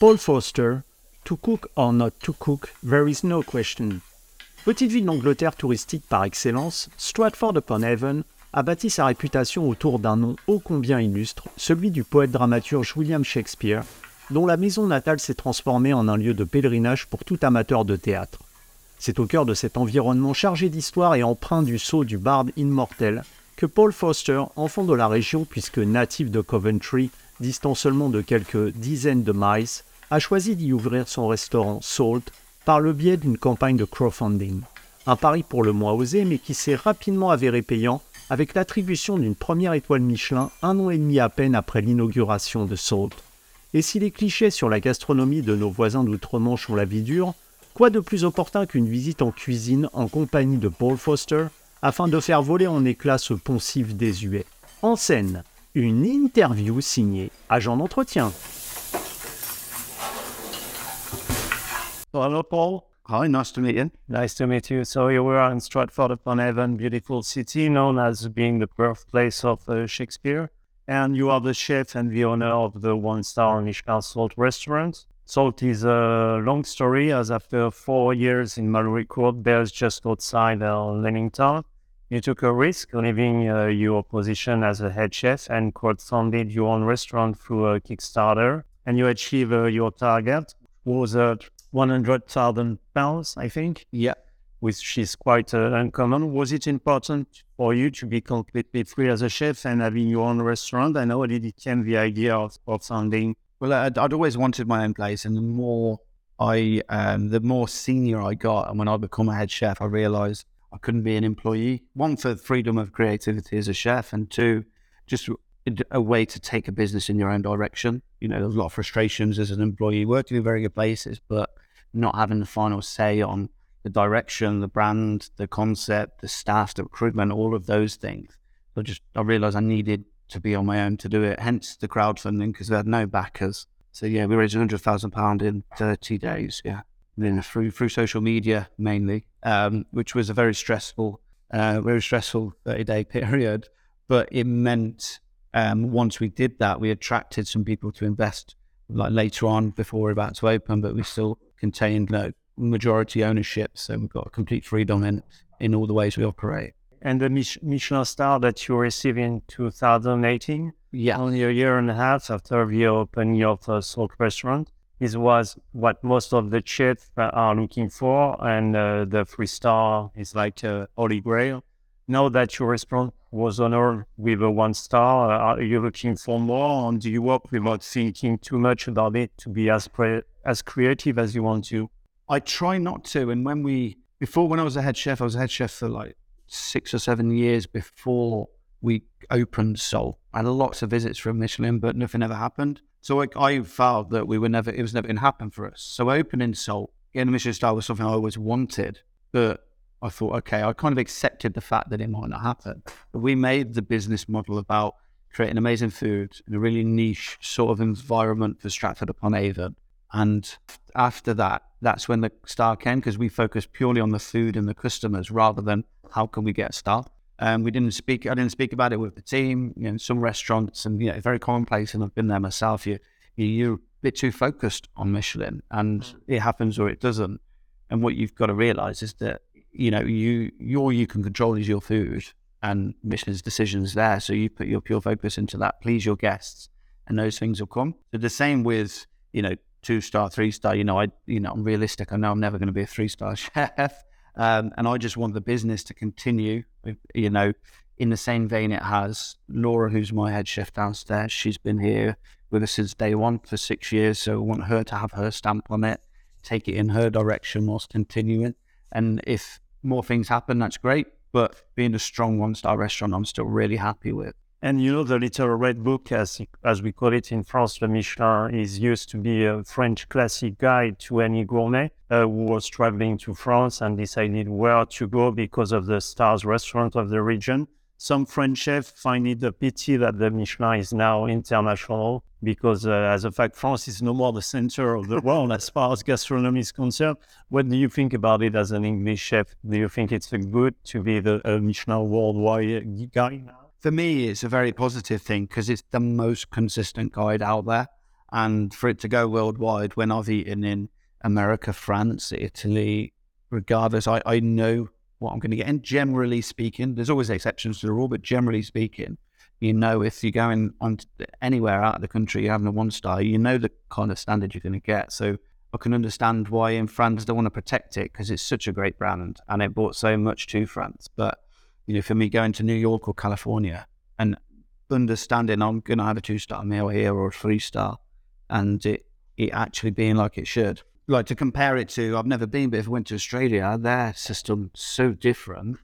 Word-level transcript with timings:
Paul 0.00 0.18
Foster, 0.18 0.82
To 1.24 1.36
cook 1.36 1.68
or 1.76 1.92
not 1.92 2.10
to 2.24 2.32
cook, 2.32 2.74
there 2.82 3.08
is 3.08 3.22
no 3.22 3.42
question. 3.42 4.00
Petite 4.64 4.90
ville 4.90 5.04
d'Angleterre 5.04 5.54
touristique 5.54 6.04
par 6.08 6.24
excellence, 6.24 6.90
Stratford-upon-Avon 6.98 8.24
a 8.52 8.62
bâti 8.62 8.90
sa 8.90 9.06
réputation 9.06 9.68
autour 9.68 10.00
d'un 10.00 10.16
nom 10.16 10.36
ô 10.48 10.58
combien 10.58 11.00
illustre, 11.00 11.44
celui 11.56 11.90
du 11.90 12.02
poète 12.02 12.32
dramaturge 12.32 12.94
William 12.96 13.24
Shakespeare, 13.24 13.84
dont 14.30 14.46
la 14.46 14.56
maison 14.56 14.86
natale 14.86 15.20
s'est 15.20 15.34
transformée 15.34 15.92
en 15.92 16.08
un 16.08 16.16
lieu 16.16 16.34
de 16.34 16.44
pèlerinage 16.44 17.06
pour 17.06 17.24
tout 17.24 17.38
amateur 17.42 17.84
de 17.84 17.96
théâtre. 17.96 18.40
C'est 18.98 19.20
au 19.20 19.26
cœur 19.26 19.46
de 19.46 19.54
cet 19.54 19.76
environnement 19.76 20.34
chargé 20.34 20.68
d'histoire 20.68 21.14
et 21.14 21.22
empreint 21.22 21.62
du 21.62 21.78
sceau 21.78 22.04
du 22.04 22.18
barde 22.18 22.50
immortel 22.56 23.22
que 23.56 23.66
Paul 23.66 23.92
Foster, 23.92 24.42
enfant 24.56 24.84
de 24.84 24.94
la 24.94 25.06
région 25.06 25.44
puisque 25.44 25.78
natif 25.78 26.30
de 26.30 26.40
Coventry, 26.40 27.10
distant 27.40 27.74
seulement 27.74 28.08
de 28.08 28.20
quelques 28.20 28.70
dizaines 28.70 29.22
de 29.22 29.32
miles, 29.34 29.82
a 30.10 30.18
choisi 30.18 30.56
d'y 30.56 30.72
ouvrir 30.72 31.08
son 31.08 31.26
restaurant 31.26 31.80
Salt 31.82 32.32
par 32.64 32.80
le 32.80 32.92
biais 32.92 33.16
d'une 33.16 33.38
campagne 33.38 33.76
de 33.76 33.84
crowdfunding. 33.84 34.60
Un 35.06 35.16
pari 35.16 35.42
pour 35.42 35.62
le 35.62 35.72
moins 35.72 35.92
osé 35.92 36.24
mais 36.24 36.38
qui 36.38 36.54
s'est 36.54 36.76
rapidement 36.76 37.30
avéré 37.30 37.62
payant 37.62 38.02
avec 38.30 38.54
l'attribution 38.54 39.18
d'une 39.18 39.34
première 39.34 39.74
étoile 39.74 40.00
Michelin 40.00 40.50
un 40.62 40.78
an 40.78 40.90
et 40.90 40.98
demi 40.98 41.20
à 41.20 41.28
peine 41.28 41.54
après 41.54 41.82
l'inauguration 41.82 42.64
de 42.64 42.76
Salt. 42.76 43.14
Et 43.74 43.82
si 43.82 43.98
les 43.98 44.10
clichés 44.10 44.50
sur 44.50 44.68
la 44.68 44.80
gastronomie 44.80 45.42
de 45.42 45.56
nos 45.56 45.70
voisins 45.70 46.04
d'outre-Manche 46.04 46.70
ont 46.70 46.74
la 46.74 46.84
vie 46.84 47.02
dure, 47.02 47.34
quoi 47.74 47.90
de 47.90 48.00
plus 48.00 48.24
opportun 48.24 48.66
qu'une 48.66 48.88
visite 48.88 49.20
en 49.20 49.30
cuisine 49.30 49.90
en 49.92 50.08
compagnie 50.08 50.58
de 50.58 50.68
Paul 50.68 50.96
Foster 50.96 51.46
afin 51.82 52.08
de 52.08 52.20
faire 52.20 52.40
voler 52.40 52.66
en 52.66 52.84
éclats 52.84 53.18
ce 53.18 53.34
poncif 53.34 53.94
désuet? 53.94 54.46
En 54.80 54.96
scène, 54.96 55.42
une 55.74 56.04
interview 56.04 56.80
signée 56.80 57.30
Agent 57.48 57.76
d'entretien. 57.76 58.32
Hello, 62.12 62.42
Paul. 62.44 62.82
Hi, 63.08 63.26
nice 63.26 63.50
to 63.52 63.60
meet 63.60 63.74
you. 63.74 63.90
Nice 64.08 64.34
to 64.34 64.46
meet 64.46 64.70
you. 64.70 64.84
So 64.84 65.08
you 65.08 65.24
were 65.24 65.50
in 65.50 65.58
Stratford-upon-Avon, 65.58 66.76
beautiful 66.76 67.22
city 67.22 67.68
known 67.68 67.98
as 67.98 68.28
being 68.28 68.60
the 68.60 68.68
birthplace 68.68 69.44
of 69.44 69.68
uh, 69.68 69.86
Shakespeare, 69.86 70.50
and 70.86 71.16
you 71.16 71.28
are 71.28 71.40
the 71.40 71.52
chef 71.52 71.96
and 71.96 72.10
the 72.10 72.24
owner 72.24 72.46
of 72.46 72.80
the 72.80 72.94
one-star 72.94 73.60
Michelin 73.60 74.00
Salt 74.00 74.32
restaurant. 74.36 75.06
Salt 75.26 75.62
is 75.62 75.84
a 75.84 76.40
long 76.44 76.62
story, 76.64 77.12
as 77.12 77.30
after 77.30 77.70
four 77.70 78.14
years 78.14 78.56
in 78.58 78.70
Mallory 78.70 79.04
Court, 79.04 79.42
there's 79.42 79.72
just 79.72 80.06
outside 80.06 80.62
uh, 80.62 80.92
Leamington, 80.92 81.64
you 82.14 82.20
took 82.20 82.42
a 82.44 82.52
risk, 82.52 82.94
leaving 82.94 83.50
uh, 83.50 83.66
your 83.66 84.04
position 84.04 84.62
as 84.62 84.80
a 84.80 84.90
head 84.90 85.12
chef 85.12 85.50
and 85.50 85.74
crowdfunded 85.74 86.54
your 86.54 86.68
own 86.68 86.84
restaurant 86.84 87.36
through 87.36 87.66
a 87.66 87.80
Kickstarter, 87.80 88.62
and 88.86 88.96
you 88.96 89.08
achieved 89.08 89.52
uh, 89.52 89.64
your 89.64 89.90
target. 89.90 90.54
Was 90.84 91.16
uh, 91.16 91.36
100,000 91.72 92.78
pounds, 92.94 93.34
I 93.36 93.48
think. 93.48 93.86
Yeah. 93.90 94.14
Which 94.60 94.96
is 94.96 95.16
quite 95.16 95.52
uh, 95.54 95.72
uncommon. 95.72 96.32
Was 96.32 96.52
it 96.52 96.66
important 96.66 97.42
for 97.56 97.74
you 97.74 97.90
to 97.90 98.06
be 98.06 98.20
completely 98.20 98.84
free 98.84 99.08
as 99.08 99.22
a 99.22 99.28
chef 99.28 99.64
and 99.66 99.80
having 99.80 100.06
your 100.06 100.28
own 100.28 100.40
restaurant? 100.40 100.96
And 100.96 101.10
how 101.10 101.26
did 101.26 101.44
it 101.44 101.56
came 101.56 101.84
the 101.84 101.96
idea 101.96 102.36
of, 102.36 102.56
founding? 102.82 103.34
Well, 103.58 103.72
I'd, 103.72 103.98
I'd, 103.98 104.12
always 104.12 104.38
wanted 104.38 104.68
my 104.68 104.84
own 104.84 104.94
place, 104.94 105.24
and 105.24 105.36
the 105.36 105.40
more 105.40 105.98
I, 106.38 106.82
um, 106.88 107.30
the 107.30 107.40
more 107.40 107.66
senior 107.66 108.22
I 108.22 108.34
got, 108.34 108.68
and 108.68 108.78
when 108.78 108.88
I 108.88 108.96
become 108.98 109.28
a 109.28 109.34
head 109.34 109.50
chef, 109.50 109.80
I 109.80 109.86
realised 109.86 110.44
I 110.74 110.78
couldn't 110.78 111.02
be 111.02 111.16
an 111.16 111.22
employee. 111.22 111.84
One 111.94 112.16
for 112.16 112.34
freedom 112.34 112.76
of 112.78 112.92
creativity 112.92 113.56
as 113.56 113.68
a 113.68 113.72
chef, 113.72 114.12
and 114.12 114.28
two, 114.28 114.64
just 115.06 115.28
a 115.90 116.00
way 116.00 116.24
to 116.24 116.40
take 116.40 116.66
a 116.66 116.72
business 116.72 117.08
in 117.08 117.18
your 117.18 117.30
own 117.30 117.42
direction. 117.42 118.02
You 118.20 118.28
know, 118.28 118.40
there's 118.40 118.56
a 118.56 118.58
lot 118.58 118.66
of 118.66 118.72
frustrations 118.72 119.38
as 119.38 119.52
an 119.52 119.62
employee 119.62 120.04
working 120.04 120.36
in 120.36 120.42
very 120.42 120.62
good 120.62 120.74
places, 120.74 121.20
but 121.28 121.50
not 121.92 122.16
having 122.16 122.40
the 122.40 122.46
final 122.46 122.82
say 122.82 123.22
on 123.22 123.50
the 123.84 123.90
direction, 123.90 124.60
the 124.60 124.68
brand, 124.68 125.30
the 125.36 125.46
concept, 125.46 126.20
the 126.20 126.28
staff, 126.28 126.74
the 126.74 126.82
recruitment, 126.82 127.30
all 127.30 127.54
of 127.54 127.66
those 127.66 127.94
things. 127.94 128.36
So 128.74 128.82
just 128.82 129.02
I 129.14 129.20
realized 129.20 129.56
I 129.56 129.60
needed 129.60 130.04
to 130.28 130.40
be 130.40 130.54
on 130.54 130.66
my 130.66 130.82
own 130.82 130.96
to 130.98 131.08
do 131.08 131.22
it. 131.22 131.38
Hence 131.38 131.76
the 131.76 131.86
crowdfunding 131.86 132.52
because 132.52 132.68
we 132.68 132.76
had 132.76 132.88
no 132.88 133.06
backers. 133.06 133.66
So 133.92 134.06
yeah, 134.06 134.26
we 134.26 134.34
raised 134.34 134.56
hundred 134.56 134.80
thousand 134.80 135.12
pound 135.12 135.40
in 135.40 135.62
thirty 135.76 136.18
days. 136.18 136.60
Yeah, 136.64 136.80
then 137.16 137.40
through 137.42 137.70
through 137.70 137.90
social 137.90 138.20
media 138.20 138.68
mainly, 138.78 139.26
um, 139.42 139.84
which 139.90 140.14
was 140.14 140.30
a 140.30 140.34
very 140.34 140.54
stressful, 140.54 141.20
uh, 141.52 141.80
very 141.80 142.02
stressful 142.02 142.54
thirty 142.64 142.84
day 142.84 143.04
period. 143.16 143.68
But 144.08 144.28
it 144.32 144.44
meant 144.44 145.20
um, 145.54 145.92
once 145.92 146.20
we 146.20 146.28
did 146.28 146.58
that, 146.58 146.80
we 146.80 146.90
attracted 146.90 147.46
some 147.46 147.64
people 147.64 147.92
to 147.92 148.04
invest 148.04 148.56
like 148.88 149.12
later 149.12 149.46
on 149.46 149.70
before 149.70 150.00
we're 150.00 150.10
about 150.10 150.34
to 150.36 150.48
open, 150.48 150.80
but 150.80 150.94
we 150.94 151.02
still 151.02 151.38
contained 151.58 152.10
you 152.10 152.34
majority 152.56 153.24
ownership. 153.24 153.72
So 153.74 153.96
we've 153.96 154.10
got 154.10 154.32
complete 154.32 154.64
freedom 154.64 155.04
in, 155.04 155.22
in 155.60 155.74
all 155.74 155.86
the 155.86 155.94
ways 155.94 156.16
we 156.16 156.24
operate. 156.24 156.74
And 157.00 157.20
the 157.20 157.28
Michelin 157.62 158.04
star 158.04 158.40
that 158.40 158.66
you 158.66 158.76
received 158.76 159.18
in 159.18 159.42
2018, 159.48 160.72
yeah. 160.92 161.18
only 161.18 161.42
a 161.42 161.50
year 161.50 161.76
and 161.78 161.90
a 161.90 161.94
half 161.94 162.30
after 162.30 162.66
the 162.66 162.86
opened 162.86 163.36
the 163.66 163.80
Salt 163.82 164.12
restaurant, 164.18 164.70
this 164.98 165.16
was 165.16 165.58
what 165.72 166.02
most 166.02 166.32
of 166.32 166.50
the 166.50 166.62
chefs 166.64 167.10
are 167.16 167.54
looking 167.54 167.88
for. 167.88 168.36
And 168.46 168.76
uh, 168.76 169.04
the 169.06 169.24
three 169.24 169.46
star 169.46 170.10
is 170.14 170.34
like 170.34 170.62
a 170.62 170.88
holy 170.96 171.20
grail. 171.20 171.64
Now 172.06 172.28
that 172.28 172.58
your 172.58 172.68
restaurant 172.68 173.14
was 173.30 173.58
honored 173.58 174.04
with 174.16 174.42
a 174.42 174.50
one 174.50 174.74
star, 174.74 175.32
uh, 175.32 175.56
are 175.56 175.62
you 175.62 175.80
looking 175.80 176.16
for 176.16 176.38
more? 176.38 176.88
And 176.88 177.00
do 177.00 177.10
you 177.10 177.22
work 177.22 177.50
without 177.50 177.82
thinking 177.82 178.38
too 178.38 178.58
much 178.58 178.86
about 178.86 179.16
it 179.16 179.36
to 179.38 179.48
be 179.48 179.70
as 179.70 179.88
pre- 179.88 180.22
as 180.44 180.62
creative 180.62 181.18
as 181.18 181.34
you 181.34 181.42
want 181.42 181.64
to? 181.66 181.90
I 182.28 182.40
try 182.40 182.78
not 182.78 183.04
to. 183.06 183.30
And 183.30 183.44
when 183.44 183.62
we, 183.62 183.98
before, 184.18 184.48
when 184.48 184.60
I 184.60 184.62
was 184.62 184.76
a 184.76 184.82
head 184.82 184.96
chef, 184.96 185.20
I 185.20 185.24
was 185.24 185.34
a 185.34 185.38
head 185.38 185.50
chef 185.50 185.70
for 185.70 185.88
like 185.88 186.16
six 186.46 186.94
or 186.94 186.98
seven 186.98 187.30
years 187.30 187.66
before 187.66 188.48
we 188.80 189.02
opened 189.30 189.80
Salt. 189.80 190.18
I 190.32 190.38
had 190.38 190.46
lots 190.46 190.82
of 190.82 190.90
visits 190.90 191.18
from 191.18 191.38
Michelin, 191.38 191.78
but 191.78 191.96
nothing 191.96 192.22
ever 192.22 192.34
happened. 192.34 192.82
So 193.04 193.22
I, 193.22 193.26
I 193.36 193.60
felt 193.62 194.10
that 194.10 194.26
we 194.26 194.38
were 194.38 194.48
never, 194.48 194.70
it 194.70 194.80
was 194.80 194.94
never 194.94 195.06
going 195.06 195.16
to 195.16 195.20
happen 195.20 195.50
for 195.50 195.66
us. 195.66 195.82
So 195.82 196.10
opening 196.10 196.54
Salt, 196.54 196.90
in 197.12 197.30
Michelin 197.30 197.54
star 197.54 197.74
was 197.74 197.86
something 197.86 198.04
I 198.04 198.08
always 198.08 198.38
wanted. 198.38 199.00
But 199.30 199.66
I 200.00 200.08
thought, 200.08 200.34
okay, 200.36 200.62
I 200.62 200.72
kind 200.72 200.92
of 200.92 200.98
accepted 200.98 201.54
the 201.54 201.60
fact 201.60 201.90
that 201.90 202.00
it 202.00 202.08
might 202.08 202.30
not 202.30 202.40
happen. 202.40 202.82
But 203.12 203.18
we 203.18 203.34
made 203.34 203.74
the 203.74 203.82
business 203.82 204.28
model 204.28 204.56
about 204.56 204.94
creating 205.32 205.58
amazing 205.58 205.90
food 205.90 206.32
in 206.48 206.54
a 206.54 206.58
really 206.58 206.82
niche 206.82 207.36
sort 207.40 207.70
of 207.72 207.80
environment 207.80 208.60
for 208.60 208.70
Stratford 208.70 209.10
upon 209.10 209.34
Avon 209.34 209.76
and 210.14 210.56
after 210.94 211.34
that, 211.34 211.62
that's 211.82 212.08
when 212.08 212.20
the 212.20 212.30
star 212.46 212.76
came 212.76 213.00
because 213.00 213.18
we 213.18 213.28
focused 213.28 213.72
purely 213.72 214.00
on 214.00 214.10
the 214.10 214.20
food 214.20 214.56
and 214.56 214.68
the 214.68 214.74
customers 214.74 215.28
rather 215.28 215.60
than 215.60 215.82
how 216.12 216.28
can 216.28 216.44
we 216.44 216.52
get 216.52 216.70
a 216.70 216.72
star. 216.72 217.04
Um, 217.38 217.62
we 217.62 217.70
didn't 217.70 217.92
speak. 217.92 218.26
I 218.26 218.34
didn't 218.34 218.52
speak 218.52 218.72
about 218.72 218.92
it 218.92 218.98
with 218.98 219.16
the 219.16 219.22
team. 219.22 219.74
You 219.76 219.92
know, 219.92 219.96
some 219.96 220.20
restaurants 220.20 220.86
and 220.86 221.00
you 221.00 221.12
know, 221.12 221.20
very 221.20 221.38
commonplace, 221.38 221.94
and 221.94 222.02
I've 222.02 222.14
been 222.14 222.28
there 222.28 222.40
myself. 222.40 222.86
You, 222.86 222.98
you 223.36 223.72
are 223.72 223.74
a 223.74 223.78
bit 224.02 224.16
too 224.16 224.30
focused 224.30 224.88
on 224.96 225.12
Michelin, 225.12 225.62
and 225.70 226.02
mm. 226.02 226.14
it 226.28 226.40
happens 226.40 226.78
or 226.78 226.88
it 226.88 227.00
doesn't. 227.00 227.40
And 227.90 228.02
what 228.02 228.14
you've 228.14 228.34
got 228.34 228.46
to 228.46 228.54
realize 228.54 229.02
is 229.02 229.14
that 229.14 229.42
you 229.72 229.90
know 229.90 230.00
you 230.00 230.52
all 230.78 230.92
you 230.92 231.06
can 231.06 231.22
control 231.22 231.54
is 231.54 231.66
your 231.66 231.80
food, 231.80 232.24
and 232.62 232.94
Michelin's 233.02 233.42
decisions 233.42 233.94
there. 233.94 234.20
So 234.20 234.32
you 234.32 234.48
put 234.48 234.68
your 234.68 234.80
pure 234.80 235.00
focus 235.00 235.36
into 235.36 235.56
that. 235.58 235.80
Please 235.80 236.06
your 236.06 236.16
guests, 236.16 236.68
and 237.08 237.18
those 237.18 237.38
things 237.38 237.60
will 237.60 237.66
come. 237.66 237.94
So 238.12 238.18
the 238.18 238.30
same 238.30 238.62
with 238.62 239.06
you 239.32 239.42
know 239.42 239.56
two 239.82 240.00
star, 240.00 240.30
three 240.30 240.50
star. 240.50 240.74
You 240.74 240.84
know, 240.84 241.00
I 241.00 241.08
you 241.26 241.40
know 241.40 241.52
I'm 241.52 241.64
realistic. 241.64 242.12
I 242.12 242.16
know 242.16 242.32
I'm 242.32 242.40
never 242.40 242.58
going 242.58 242.68
to 242.68 242.72
be 242.72 242.82
a 242.82 242.86
three 242.86 243.08
star 243.08 243.36
chef, 243.36 244.04
um, 244.36 244.72
and 244.76 244.86
I 244.88 244.98
just 244.98 245.16
want 245.16 245.34
the 245.34 245.40
business 245.40 245.84
to 245.84 245.94
continue. 245.94 246.64
You 247.14 247.30
know, 247.30 247.52
in 247.98 248.10
the 248.10 248.16
same 248.16 248.48
vein 248.48 248.72
it 248.72 248.82
has. 248.82 249.36
Laura, 249.48 249.90
who's 249.90 250.12
my 250.12 250.30
head 250.30 250.48
chef 250.48 250.72
downstairs, 250.72 251.32
she's 251.32 251.58
been 251.58 251.78
here 251.78 252.16
with 252.50 252.62
us 252.62 252.72
since 252.72 252.94
day 252.94 253.14
one 253.14 253.38
for 253.40 253.56
six 253.56 253.92
years. 253.92 254.18
So 254.18 254.34
I 254.34 254.36
want 254.36 254.64
her 254.64 254.84
to 254.84 254.96
have 254.96 255.12
her 255.12 255.30
stamp 255.30 255.70
on 255.70 255.84
it, 255.84 256.00
take 256.42 256.68
it 256.68 256.74
in 256.74 256.90
her 256.90 257.10
direction 257.10 257.66
whilst 257.66 257.90
continuing. 257.90 258.54
And 258.92 259.20
if 259.26 259.60
more 259.82 260.02
things 260.02 260.28
happen, 260.28 260.58
that's 260.58 260.76
great. 260.76 261.06
But 261.32 261.56
being 261.74 261.94
a 261.94 261.98
strong 261.98 262.38
one 262.38 262.54
star 262.54 262.76
restaurant, 262.76 263.14
I'm 263.14 263.24
still 263.24 263.46
really 263.46 263.76
happy 263.76 264.12
with. 264.12 264.34
And 264.64 264.80
you 264.80 264.94
know, 264.94 265.04
the 265.04 265.18
little 265.18 265.50
red 265.50 265.84
book, 265.84 266.10
as, 266.10 266.40
as 266.64 266.80
we 266.80 266.90
call 266.90 267.12
it 267.12 267.30
in 267.30 267.44
France, 267.44 267.76
the 267.76 267.86
Michelin, 267.86 268.54
is 268.54 268.78
used 268.78 269.10
to 269.10 269.18
be 269.18 269.44
a 269.44 269.62
French 269.62 270.08
classic 270.08 270.56
guide 270.56 270.98
to 271.00 271.20
any 271.20 271.44
gourmet 271.44 271.90
uh, 272.08 272.22
who 272.22 272.46
was 272.46 272.66
traveling 272.66 273.18
to 273.18 273.34
France 273.34 273.82
and 273.82 273.98
decided 273.98 274.48
where 274.48 274.86
to 274.86 275.06
go 275.06 275.30
because 275.30 275.70
of 275.70 275.84
the 275.84 276.00
stars 276.00 276.46
restaurant 276.46 276.96
of 276.96 277.10
the 277.10 277.20
region. 277.20 277.68
Some 277.98 278.24
French 278.24 278.56
chefs 278.56 278.90
find 278.90 279.28
it 279.28 279.42
a 279.42 279.52
pity 279.52 279.98
that 279.98 280.18
the 280.18 280.30
Michelin 280.30 280.80
is 280.80 280.94
now 280.94 281.26
international 281.26 282.24
because, 282.42 282.86
uh, 282.86 282.90
as 282.90 283.26
a 283.26 283.30
fact, 283.30 283.56
France 283.56 283.86
is 283.86 284.00
no 284.00 284.14
more 284.14 284.32
the 284.32 284.40
center 284.40 284.94
of 284.94 285.08
the 285.08 285.20
world 285.20 285.52
as 285.52 285.68
far 285.68 285.92
as 285.92 286.02
gastronomy 286.02 286.60
is 286.60 286.72
concerned. 286.72 287.18
What 287.50 287.68
do 287.68 287.76
you 287.76 287.90
think 287.90 288.14
about 288.14 288.42
it 288.42 288.54
as 288.54 288.70
an 288.70 288.86
English 288.86 289.20
chef? 289.20 289.54
Do 289.68 289.76
you 289.76 289.90
think 289.90 290.10
it's 290.10 290.30
good 290.30 290.74
to 290.84 291.02
be 291.02 291.20
the 291.20 291.42
uh, 291.46 291.58
Michelin 291.58 292.08
worldwide 292.08 293.12
guide 293.12 293.44
now? 293.44 293.63
For 293.84 293.90
me, 293.90 294.28
it's 294.28 294.42
a 294.42 294.48
very 294.48 294.72
positive 294.72 295.20
thing 295.20 295.44
because 295.44 295.68
it's 295.68 295.82
the 295.90 296.00
most 296.00 296.50
consistent 296.50 297.12
guide 297.12 297.42
out 297.42 297.66
there. 297.66 297.86
And 298.32 298.72
for 298.72 298.88
it 298.88 298.98
to 299.00 299.08
go 299.08 299.28
worldwide, 299.28 299.94
when 299.94 300.10
I've 300.10 300.30
eaten 300.30 300.64
in 300.64 300.88
America, 301.20 301.70
France, 301.74 302.32
Italy, 302.32 303.12
regardless, 303.50 304.08
I, 304.08 304.22
I 304.24 304.40
know 304.40 304.88
what 305.18 305.32
I'm 305.32 305.38
going 305.38 305.50
to 305.50 305.58
get. 305.58 305.66
And 305.66 305.82
generally 305.82 306.40
speaking, 306.40 306.94
there's 306.94 307.10
always 307.10 307.28
exceptions 307.28 307.80
to 307.80 307.86
the 307.88 307.92
rule, 307.92 308.08
but 308.08 308.22
generally 308.22 308.62
speaking, 308.62 309.18
you 309.60 309.74
know, 309.74 310.00
if 310.00 310.24
you're 310.24 310.32
going 310.32 310.72
on 310.80 311.00
anywhere 311.42 311.82
out 311.82 311.96
of 311.96 312.00
the 312.00 312.08
country, 312.08 312.44
you're 312.44 312.52
having 312.52 312.66
a 312.66 312.70
one 312.70 312.90
star, 312.90 313.20
you 313.20 313.36
know 313.36 313.58
the 313.58 313.70
kind 313.90 314.10
of 314.10 314.18
standard 314.18 314.54
you're 314.54 314.62
going 314.62 314.72
to 314.72 314.80
get. 314.80 315.12
So 315.12 315.36
I 315.74 315.76
can 315.76 315.92
understand 315.92 316.48
why 316.48 316.70
in 316.70 316.86
France 316.86 317.26
they 317.26 317.34
want 317.34 317.44
to 317.44 317.50
protect 317.50 317.98
it 317.98 318.14
because 318.14 318.30
it's 318.30 318.42
such 318.42 318.66
a 318.66 318.72
great 318.72 318.96
brand 318.96 319.40
and 319.46 319.60
it 319.60 319.74
brought 319.74 319.94
so 319.94 320.16
much 320.16 320.46
to 320.46 320.64
France. 320.64 321.06
But 321.14 321.43
you 321.86 321.94
know, 321.94 322.02
for 322.02 322.14
me 322.14 322.28
going 322.28 322.52
to 322.52 322.62
New 322.62 322.74
York 322.74 323.08
or 323.08 323.14
California 323.14 323.86
and 324.18 324.36
understanding 324.90 325.62
I'm 325.62 325.80
going 325.80 325.98
to 325.98 326.04
have 326.04 326.16
a 326.16 326.20
two 326.20 326.38
star 326.38 326.64
meal 326.64 326.88
here 326.88 327.14
or 327.14 327.28
a 327.28 327.32
three 327.32 327.58
star, 327.58 327.98
and 328.50 328.84
it 328.84 329.06
it 329.36 329.50
actually 329.52 329.90
being 329.90 330.16
like 330.16 330.38
it 330.38 330.46
should. 330.46 330.82
Like 331.06 331.26
to 331.26 331.34
compare 331.34 331.76
it 331.76 331.90
to, 331.90 332.16
I've 332.16 332.26
never 332.26 332.46
been, 332.46 332.70
but 332.70 332.80
if 332.80 332.86
I 332.86 332.90
went 332.90 333.08
to 333.08 333.14
Australia, 333.14 333.76
their 333.78 334.14
system's 334.14 334.70
so 334.74 335.12
different. 335.12 335.78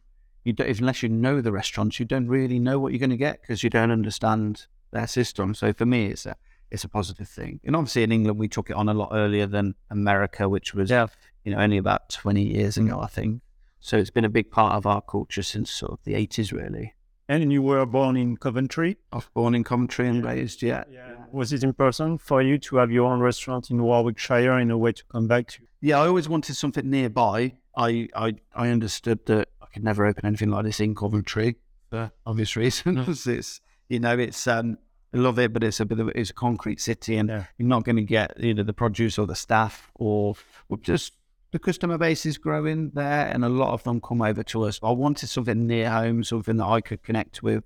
You 0.44 0.55
don't, 0.55 0.81
unless 0.81 1.02
you 1.02 1.11
know 1.11 1.43
the 1.43 1.52
restaurants, 1.52 2.00
you 2.00 2.06
don't 2.06 2.26
really 2.26 2.58
know 2.58 2.79
what 2.79 2.93
you're 2.93 3.00
going 3.00 3.11
to 3.11 3.19
get 3.19 3.43
because 3.43 3.62
you 3.62 3.69
don't 3.69 3.91
understand 3.91 4.67
their 4.93 5.06
system. 5.06 5.55
So 5.55 5.75
for 5.75 5.85
me, 5.85 6.06
it's 6.06 6.25
a 6.25 6.37
it's 6.70 6.85
a 6.85 6.88
positive 6.88 7.29
thing. 7.29 7.61
And 7.64 7.76
obviously 7.76 8.05
in 8.05 8.12
England, 8.12 8.38
we 8.38 8.49
took 8.49 8.70
it 8.70 8.76
on 8.76 8.88
a 8.88 8.94
lot 8.94 9.11
earlier 9.12 9.47
than 9.47 9.75
America, 9.91 10.49
which 10.49 10.73
was 10.73 10.88
Yeah. 10.88 11.08
you 11.44 11.52
know 11.52 11.58
only 11.58 11.76
about 11.76 12.08
20 12.08 12.43
years 12.43 12.76
mm. 12.76 12.87
ago, 12.87 13.00
I 13.00 13.06
think. 13.06 13.43
So 13.80 13.96
it's 13.96 14.10
been 14.10 14.24
a 14.24 14.28
big 14.30 14.50
part 14.50 14.74
of 14.74 14.86
our 14.86 15.00
culture 15.00 15.42
since 15.42 15.70
sort 15.70 15.92
of 15.92 15.98
the 16.04 16.12
80s, 16.14 16.52
really. 16.52 16.94
And 17.28 17.52
you 17.52 17.62
were 17.62 17.86
born 17.86 18.16
in 18.16 18.36
Coventry. 18.36 18.96
I 19.12 19.16
was 19.16 19.28
born 19.32 19.54
in 19.54 19.62
Coventry 19.64 20.08
and 20.08 20.24
raised, 20.24 20.62
yeah. 20.62 20.84
yeah. 20.90 21.14
Was 21.30 21.52
it 21.52 21.62
important 21.62 22.20
for 22.20 22.42
you 22.42 22.58
to 22.58 22.76
have 22.76 22.90
your 22.90 23.10
own 23.12 23.20
restaurant 23.20 23.70
in 23.70 23.82
Warwickshire 23.82 24.58
in 24.58 24.70
a 24.70 24.76
way 24.76 24.92
to 24.92 25.04
come 25.06 25.28
back 25.28 25.46
to? 25.48 25.62
Yeah, 25.80 26.00
I 26.00 26.08
always 26.08 26.28
wanted 26.28 26.54
something 26.56 26.88
nearby. 26.90 27.54
I, 27.76 28.08
I, 28.16 28.34
I 28.54 28.68
understood 28.70 29.24
that 29.26 29.48
I 29.62 29.66
could 29.66 29.84
never 29.84 30.04
open 30.06 30.26
anything 30.26 30.50
like 30.50 30.64
this 30.64 30.80
in 30.80 30.94
Coventry 30.94 31.56
for 31.88 32.10
obvious 32.26 32.56
reasons. 32.64 33.26
it's 33.26 33.60
you 33.88 34.00
know, 34.00 34.18
it's 34.18 34.46
um, 34.46 34.78
I 35.14 35.18
love 35.18 35.38
it, 35.38 35.52
but 35.52 35.62
it's 35.64 35.80
a 35.80 35.84
bit 35.86 36.00
of 36.00 36.08
it's 36.14 36.30
a 36.30 36.34
concrete 36.34 36.80
city, 36.80 37.16
and 37.16 37.28
Yeah. 37.28 37.44
you're 37.58 37.68
not 37.68 37.84
going 37.84 37.96
to 37.96 38.02
get 38.02 38.32
either 38.38 38.62
the 38.64 38.72
produce 38.72 39.18
or 39.18 39.26
the 39.26 39.34
staff, 39.36 39.90
or, 39.94 40.34
or 40.68 40.78
just 40.78 41.12
the 41.52 41.58
customer 41.58 41.99
base 41.99 42.25
is 42.26 42.38
growing 42.38 42.91
there, 42.91 43.26
and 43.26 43.44
a 43.44 43.49
lot 43.49 43.73
of 43.73 43.82
them 43.82 44.00
come 44.00 44.23
over 44.23 44.43
to 44.44 44.64
us. 44.64 44.79
I 44.82 44.93
wanted 44.93 45.29
something 45.29 45.67
near 45.67 45.91
home, 45.91 46.23
something 46.23 46.56
that 46.58 46.67
I 46.67 46.81
could 46.81 47.02
connect 47.02 47.43
with. 47.43 47.64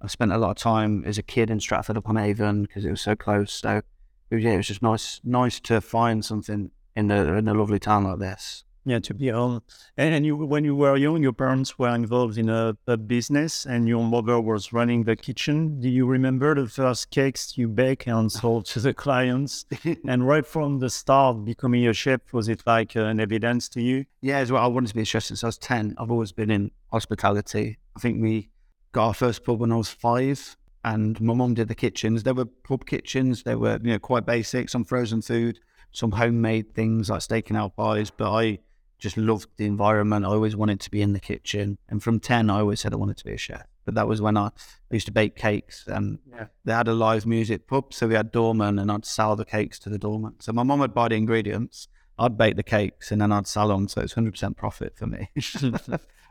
I 0.00 0.06
spent 0.06 0.32
a 0.32 0.38
lot 0.38 0.50
of 0.50 0.56
time 0.56 1.02
as 1.06 1.18
a 1.18 1.22
kid 1.22 1.50
in 1.50 1.60
Stratford 1.60 1.96
upon 1.96 2.16
Avon 2.16 2.62
because 2.62 2.84
it 2.84 2.90
was 2.90 3.00
so 3.00 3.16
close. 3.16 3.52
So 3.52 3.82
yeah, 4.30 4.52
it 4.52 4.56
was 4.58 4.68
just 4.68 4.82
nice, 4.82 5.20
nice 5.24 5.60
to 5.60 5.80
find 5.80 6.24
something 6.24 6.70
in 6.94 7.10
a 7.10 7.34
in 7.34 7.48
a 7.48 7.54
lovely 7.54 7.78
town 7.78 8.04
like 8.04 8.18
this. 8.18 8.63
Yeah, 8.86 8.98
to 8.98 9.14
be 9.14 9.28
home. 9.28 9.62
And, 9.96 10.14
and 10.14 10.26
you, 10.26 10.36
when 10.36 10.64
you 10.64 10.76
were 10.76 10.96
young, 10.96 11.22
your 11.22 11.32
parents 11.32 11.78
were 11.78 11.94
involved 11.94 12.36
in 12.36 12.50
a, 12.50 12.76
a 12.86 12.98
business, 12.98 13.64
and 13.64 13.88
your 13.88 14.04
mother 14.04 14.38
was 14.38 14.74
running 14.74 15.04
the 15.04 15.16
kitchen. 15.16 15.80
Do 15.80 15.88
you 15.88 16.04
remember 16.04 16.54
the 16.54 16.68
first 16.68 17.10
cakes 17.10 17.56
you 17.56 17.68
baked 17.68 18.06
and 18.06 18.30
sold 18.40 18.66
to 18.66 18.80
the 18.80 18.92
clients? 18.92 19.64
and 20.06 20.28
right 20.28 20.46
from 20.46 20.80
the 20.80 20.90
start, 20.90 21.46
becoming 21.46 21.86
a 21.86 21.94
chef, 21.94 22.20
was 22.32 22.48
it 22.48 22.62
like 22.66 22.94
uh, 22.94 23.04
an 23.04 23.20
evidence 23.20 23.70
to 23.70 23.80
you? 23.80 24.04
Yeah, 24.20 24.38
as 24.38 24.52
well. 24.52 24.62
I 24.62 24.66
wanted 24.66 24.88
to 24.88 24.94
be 24.94 25.02
a 25.02 25.06
chef 25.06 25.24
since 25.24 25.42
I 25.42 25.48
was 25.48 25.58
10. 25.58 25.94
I've 25.96 26.10
always 26.10 26.32
been 26.32 26.50
in 26.50 26.70
hospitality. 26.92 27.78
I 27.96 28.00
think 28.00 28.20
we 28.20 28.50
got 28.92 29.06
our 29.08 29.14
first 29.14 29.44
pub 29.44 29.60
when 29.60 29.72
I 29.72 29.76
was 29.76 29.88
five, 29.88 30.56
and 30.84 31.18
my 31.22 31.32
mum 31.32 31.54
did 31.54 31.68
the 31.68 31.74
kitchens. 31.74 32.22
There 32.22 32.34
were 32.34 32.44
pub 32.44 32.84
kitchens, 32.84 33.44
they 33.44 33.54
were 33.54 33.78
you 33.82 33.92
know 33.92 33.98
quite 33.98 34.26
basic, 34.26 34.68
some 34.68 34.84
frozen 34.84 35.22
food, 35.22 35.58
some 35.92 36.12
homemade 36.12 36.74
things 36.74 37.08
like 37.08 37.22
steak 37.22 37.48
and 37.48 37.58
out 37.58 37.76
pies. 37.76 38.10
But 38.10 38.30
I 38.30 38.58
just 39.04 39.16
loved 39.16 39.48
the 39.58 39.66
environment. 39.66 40.24
I 40.24 40.28
always 40.30 40.56
wanted 40.56 40.80
to 40.80 40.90
be 40.90 41.00
in 41.02 41.12
the 41.12 41.20
kitchen. 41.20 41.78
And 41.88 42.02
from 42.02 42.18
10, 42.18 42.50
I 42.50 42.58
always 42.60 42.80
said 42.80 42.92
I 42.92 42.96
wanted 42.96 43.18
to 43.18 43.24
be 43.24 43.32
a 43.34 43.36
chef. 43.36 43.66
But 43.84 43.94
that 43.94 44.08
was 44.08 44.20
when 44.22 44.36
I, 44.36 44.46
I 44.46 44.50
used 44.98 45.06
to 45.06 45.12
bake 45.12 45.36
cakes 45.36 45.84
and 45.86 46.18
Yeah. 46.28 46.46
they 46.64 46.72
had 46.72 46.88
a 46.88 46.94
live 46.94 47.26
music 47.26 47.66
pub. 47.68 47.92
So 47.92 48.08
we 48.08 48.14
had 48.14 48.32
doormen 48.32 48.78
and 48.78 48.90
I'd 48.90 49.04
sell 49.04 49.36
the 49.36 49.44
cakes 49.44 49.78
to 49.80 49.90
the 49.90 49.98
doorman. 49.98 50.34
So 50.40 50.52
my 50.52 50.62
mum 50.62 50.80
would 50.80 50.94
buy 50.94 51.08
the 51.08 51.16
ingredients, 51.16 51.86
I'd 52.18 52.38
bake 52.38 52.56
the 52.56 52.62
cakes 52.62 53.12
and 53.12 53.20
then 53.20 53.30
I'd 53.30 53.46
sell 53.46 53.68
them. 53.68 53.86
So 53.88 54.00
it's 54.00 54.14
100% 54.14 54.56
profit 54.56 54.96
for 54.96 55.06
me. 55.06 55.28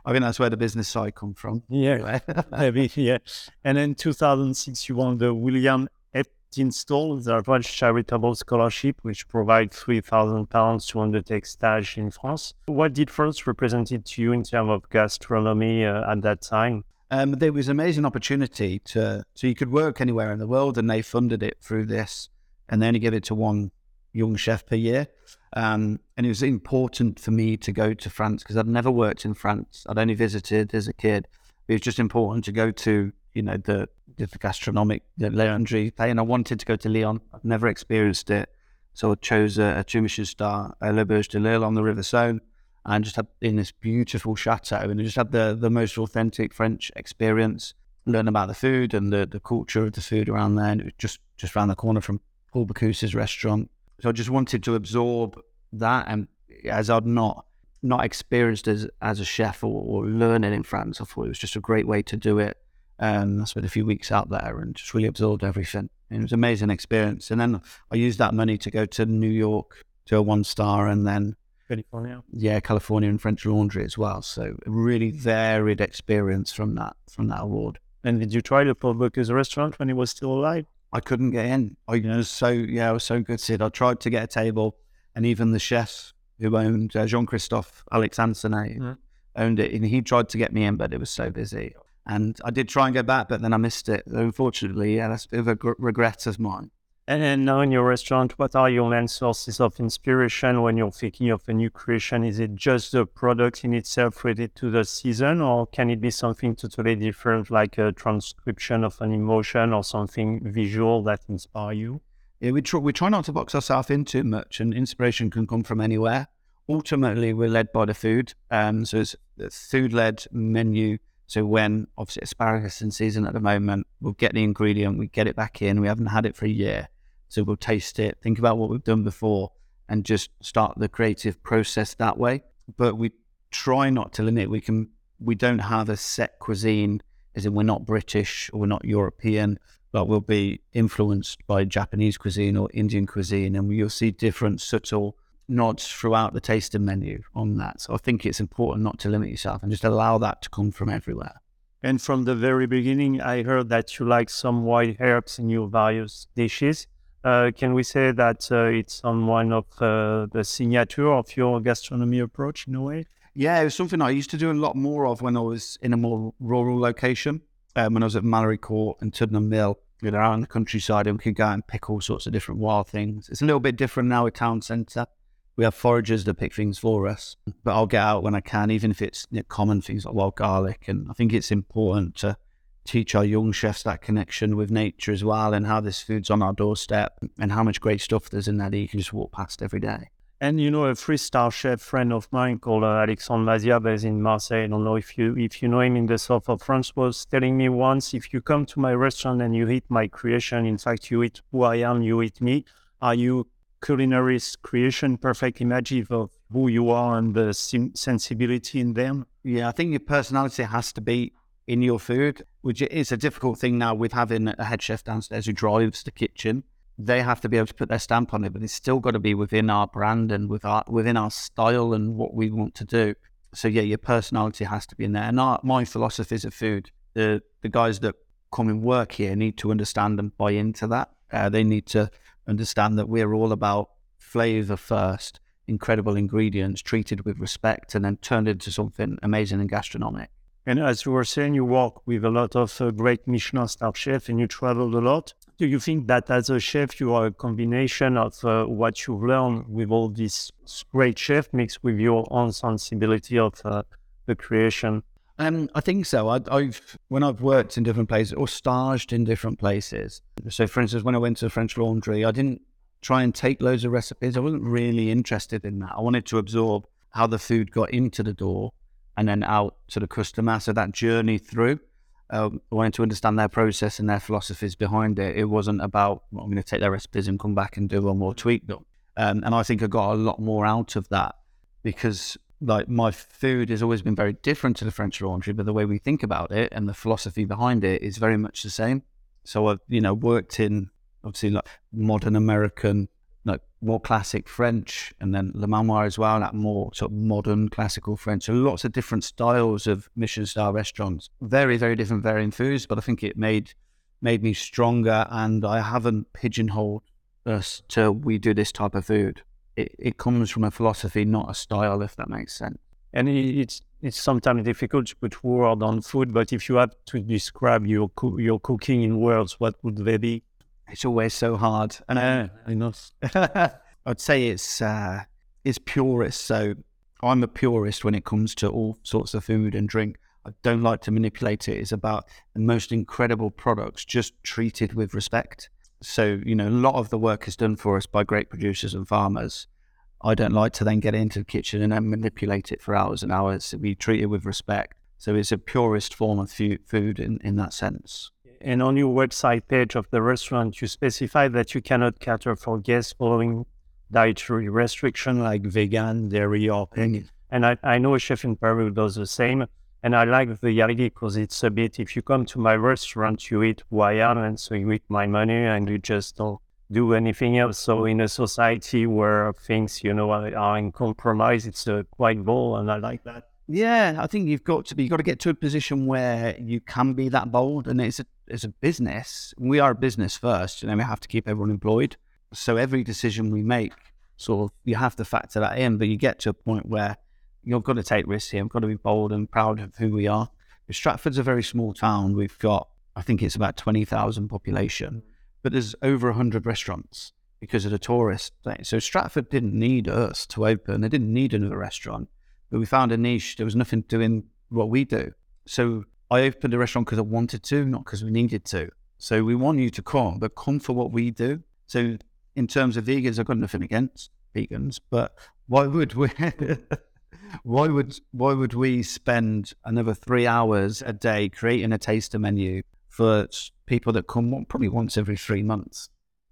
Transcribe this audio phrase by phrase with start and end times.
[0.06, 1.62] I think that's where the business side come from.
[1.68, 2.18] Yeah,
[2.50, 3.18] maybe, yeah.
[3.62, 5.88] And in 2006, you won the William
[6.54, 12.54] Epstein Stall, the French charitable scholarship, which provides 3,000 pounds to undertake stage in France.
[12.66, 16.84] What did France represent to you in terms of gastronomy uh, at that time?
[17.10, 20.78] Um, there was an amazing opportunity to, so you could work anywhere in the world,
[20.78, 22.28] and they funded it through this,
[22.68, 23.72] and they only give it to one
[24.12, 25.08] young chef per year.
[25.54, 29.24] Um, and it was important for me to go to France because I'd never worked
[29.24, 29.84] in France.
[29.88, 31.26] I'd only visited as a kid.
[31.66, 35.92] It was just important to go to, you know, the the, the gastronomic, the laundry.
[35.98, 37.20] And I wanted to go to Lyon.
[37.32, 38.48] I've never experienced it,
[38.92, 42.02] so I chose a, a two Michelin star, a L'Auberge de l'Île on the River
[42.02, 42.40] Saône
[42.86, 46.52] and just had in this beautiful chateau and I just had the, the most authentic
[46.52, 47.74] French experience,
[48.06, 50.66] learn about the food and the, the culture of the food around there.
[50.66, 52.20] And it was just, just around the corner from
[52.52, 53.70] Paul Bocuse's restaurant.
[54.00, 55.40] So I just wanted to absorb
[55.72, 56.28] that and
[56.64, 57.46] as I'd not
[57.82, 61.38] not experienced as as a chef or, or learning in France, I thought it was
[61.38, 62.56] just a great way to do it.
[62.98, 65.90] Um, I spent a few weeks out there and just really absorbed everything.
[66.10, 67.30] And it was an amazing experience.
[67.30, 67.60] And then
[67.90, 71.34] I used that money to go to New York to a one star and then
[71.66, 72.22] California.
[72.32, 74.22] yeah, California and French Laundry as well.
[74.22, 77.78] So a really varied experience from that from that award.
[78.04, 80.66] And did you try the Paul Bocuse restaurant when he was still alive?
[80.92, 81.76] I couldn't get in.
[81.88, 83.60] I was so yeah, I was so gutted.
[83.62, 84.76] I tried to get a table,
[85.16, 88.18] and even the chef who owned uh, Jean-Christophe Ansanay-Alex
[88.78, 88.96] Mhm.
[89.36, 91.74] owned it, and he tried to get me in, but it was so busy.
[92.06, 94.06] And I did try and go back, but then I missed it.
[94.06, 96.70] Unfortunately, yeah, that's a bit of a gr- regret of mine.
[97.06, 100.90] And, and now in your restaurant, what are your main sources of inspiration when you're
[100.90, 102.24] thinking of a new creation?
[102.24, 106.10] Is it just the product in itself related to the season, or can it be
[106.10, 112.00] something totally different, like a transcription of an emotion or something visual that inspire you?
[112.40, 115.46] Yeah, we try, we try not to box ourselves in too much, and inspiration can
[115.46, 116.28] come from anywhere.
[116.68, 118.32] Ultimately, we're led by the food.
[118.50, 120.98] Um, so it's a food led menu.
[121.34, 125.26] So when obviously asparagus in season at the moment, we'll get the ingredient, we get
[125.26, 125.80] it back in.
[125.80, 126.86] We haven't had it for a year,
[127.28, 129.50] so we'll taste it, think about what we've done before,
[129.88, 132.44] and just start the creative process that way.
[132.76, 133.10] But we
[133.50, 134.48] try not to limit.
[134.48, 137.02] We can we don't have a set cuisine,
[137.34, 139.58] as in we're not British or we're not European
[139.90, 145.16] but we'll be influenced by Japanese cuisine or Indian cuisine, and you'll see different subtle
[145.48, 147.80] nods throughout the tasting menu on that.
[147.80, 150.70] So I think it's important not to limit yourself and just allow that to come
[150.70, 151.40] from everywhere.
[151.82, 155.68] And from the very beginning, I heard that you like some wild herbs in your
[155.68, 156.86] various dishes.
[157.22, 161.60] Uh, can we say that uh, it's on one of uh, the signature of your
[161.60, 163.04] gastronomy approach in a way?
[163.34, 165.78] Yeah, it was something I used to do a lot more of when I was
[165.82, 167.42] in a more rural location.
[167.76, 170.46] Um, when I was at Mallory Court and Tuddenham Mill, you know, out in the
[170.46, 173.28] countryside, and we could go out and pick all sorts of different wild things.
[173.28, 175.06] It's a little bit different now with town centre.
[175.56, 178.70] We have foragers that pick things for us, but I'll get out when I can,
[178.70, 180.88] even if it's you know, common things like wild garlic.
[180.88, 182.36] And I think it's important to
[182.84, 186.42] teach our young chefs that connection with nature as well and how this food's on
[186.42, 189.32] our doorstep and how much great stuff there's in there that you can just walk
[189.32, 190.10] past every day.
[190.40, 194.20] And you know, a three-star chef friend of mine called uh, Alexandre Mazzia, based in
[194.20, 194.64] Marseille.
[194.64, 196.94] I don't know if you if you know him in the south of France.
[196.96, 200.66] Was telling me once, if you come to my restaurant and you eat my creation,
[200.66, 202.64] in fact, you eat who I am, you eat me.
[203.00, 203.46] Are you
[203.84, 209.26] culinary creation, perfect image of who you are and the sim- sensibility in them?
[209.42, 211.32] Yeah, I think your personality has to be
[211.66, 215.46] in your food, which is a difficult thing now with having a head chef downstairs
[215.46, 216.64] who drives the kitchen.
[216.96, 219.12] They have to be able to put their stamp on it, but it's still got
[219.12, 222.74] to be within our brand and with our, within our style and what we want
[222.76, 223.14] to do.
[223.52, 225.24] So yeah, your personality has to be in there.
[225.24, 228.14] And our, my philosophies of food, the the guys that
[228.52, 231.10] come and work here need to understand and buy into that.
[231.32, 232.10] Uh, they need to
[232.46, 238.48] understand that we're all about flavor first, incredible ingredients treated with respect, and then turned
[238.48, 240.30] into something amazing and gastronomic.
[240.66, 243.94] And as you were saying, you work with a lot of uh, great Michelin star
[243.94, 245.34] chefs and you travel a lot.
[245.58, 249.22] Do you think that as a chef, you are a combination of uh, what you've
[249.22, 250.50] learned with all these
[250.90, 253.82] great chefs mixed with your own sensibility of uh,
[254.24, 255.02] the creation?
[255.38, 256.28] Um, I think so.
[256.28, 260.22] I, have when I've worked in different places or staged in different places.
[260.48, 262.62] So, for instance, when I went to French Laundry, I didn't
[263.02, 264.36] try and take loads of recipes.
[264.36, 265.92] I wasn't really interested in that.
[265.96, 268.72] I wanted to absorb how the food got into the door
[269.16, 270.60] and then out to the customer.
[270.60, 271.80] So that journey through,
[272.30, 275.36] um, I wanted to understand their process and their philosophies behind it.
[275.36, 278.02] It wasn't about well, I'm going to take their recipes and come back and do
[278.02, 278.84] one more tweak them.
[279.16, 281.36] Um, and I think I got a lot more out of that
[281.82, 285.72] because like my food has always been very different to the French Laundry, but the
[285.72, 289.02] way we think about it and the philosophy behind it is very much the same.
[289.44, 290.90] So I've you know worked in
[291.22, 293.08] obviously like modern American
[293.44, 297.68] like more classic French, and then Le Manoir as well, that more sort of modern
[297.68, 298.44] classical French.
[298.44, 302.86] So lots of different styles of Michelin star restaurants, very very different varying foods.
[302.86, 303.74] But I think it made
[304.22, 307.02] made me stronger, and I haven't pigeonholed
[307.44, 309.42] us to we do this type of food.
[309.76, 312.78] It, it comes from a philosophy, not a style, if that makes sense.
[313.12, 317.20] And it's it's sometimes difficult to put word on food, but if you had to
[317.20, 320.42] describe your co- your cooking in words, what would they be?
[320.90, 322.92] It's always so hard, and uh, I know.
[324.06, 325.22] I'd say it's uh,
[325.64, 326.42] it's purist.
[326.42, 326.74] So
[327.22, 330.18] I'm a purist when it comes to all sorts of food and drink.
[330.46, 331.78] I don't like to manipulate it.
[331.78, 335.70] It's about the most incredible products, just treated with respect.
[336.06, 338.94] So you know, a lot of the work is done for us by great producers
[338.94, 339.66] and farmers.
[340.22, 343.22] I don't like to then get into the kitchen and then manipulate it for hours
[343.22, 343.74] and hours.
[343.78, 344.96] We treat it with respect.
[345.18, 348.30] So it's a purist form of food in, in that sense.
[348.60, 352.78] And on your website page of the restaurant, you specify that you cannot cater for
[352.78, 353.66] guests following
[354.10, 357.12] dietary restriction like vegan, dairy, or pig.
[357.12, 357.28] Mm.
[357.50, 359.66] And I, I know a chef in Peru does the same.
[360.04, 363.50] And I like the idea because it's a bit, if you come to my restaurant,
[363.50, 366.60] you eat who and so you eat my money, and you just don't
[366.92, 367.78] do anything else.
[367.78, 372.44] So in a society where things, you know, are, are in compromise, it's uh, quite
[372.44, 373.48] bold, and I like that.
[373.66, 375.04] Yeah, I think you've got to be.
[375.04, 378.20] You've got to get to a position where you can be that bold, and it's
[378.20, 379.54] a it's a business.
[379.56, 382.16] We are a business first, and then we have to keep everyone employed.
[382.52, 383.94] So every decision we make,
[384.36, 385.96] sort of, you have to factor that in.
[385.96, 387.16] But you get to a point where
[387.64, 388.62] you've got to take risks here.
[388.62, 390.50] I've got to be bold and proud of who we are.
[390.90, 392.36] Stratford's a very small town.
[392.36, 395.22] We've got, I think it's about twenty thousand population, mm.
[395.62, 398.84] but there's over hundred restaurants because of the tourist thing.
[398.84, 401.00] So Stratford didn't need us to open.
[401.00, 402.28] They didn't need another restaurant
[402.74, 403.54] but we found a niche.
[403.54, 405.32] There was nothing doing what we do.
[405.64, 408.90] So I opened a restaurant because I wanted to, not because we needed to.
[409.18, 411.62] So we want you to come, but come for what we do.
[411.86, 412.16] So
[412.56, 415.36] in terms of vegans, I've got nothing against vegans, but
[415.68, 416.30] why would we?
[417.62, 422.82] why would why would we spend another three hours a day creating a taster menu
[423.08, 423.48] for
[423.86, 426.08] people that come probably once every three months?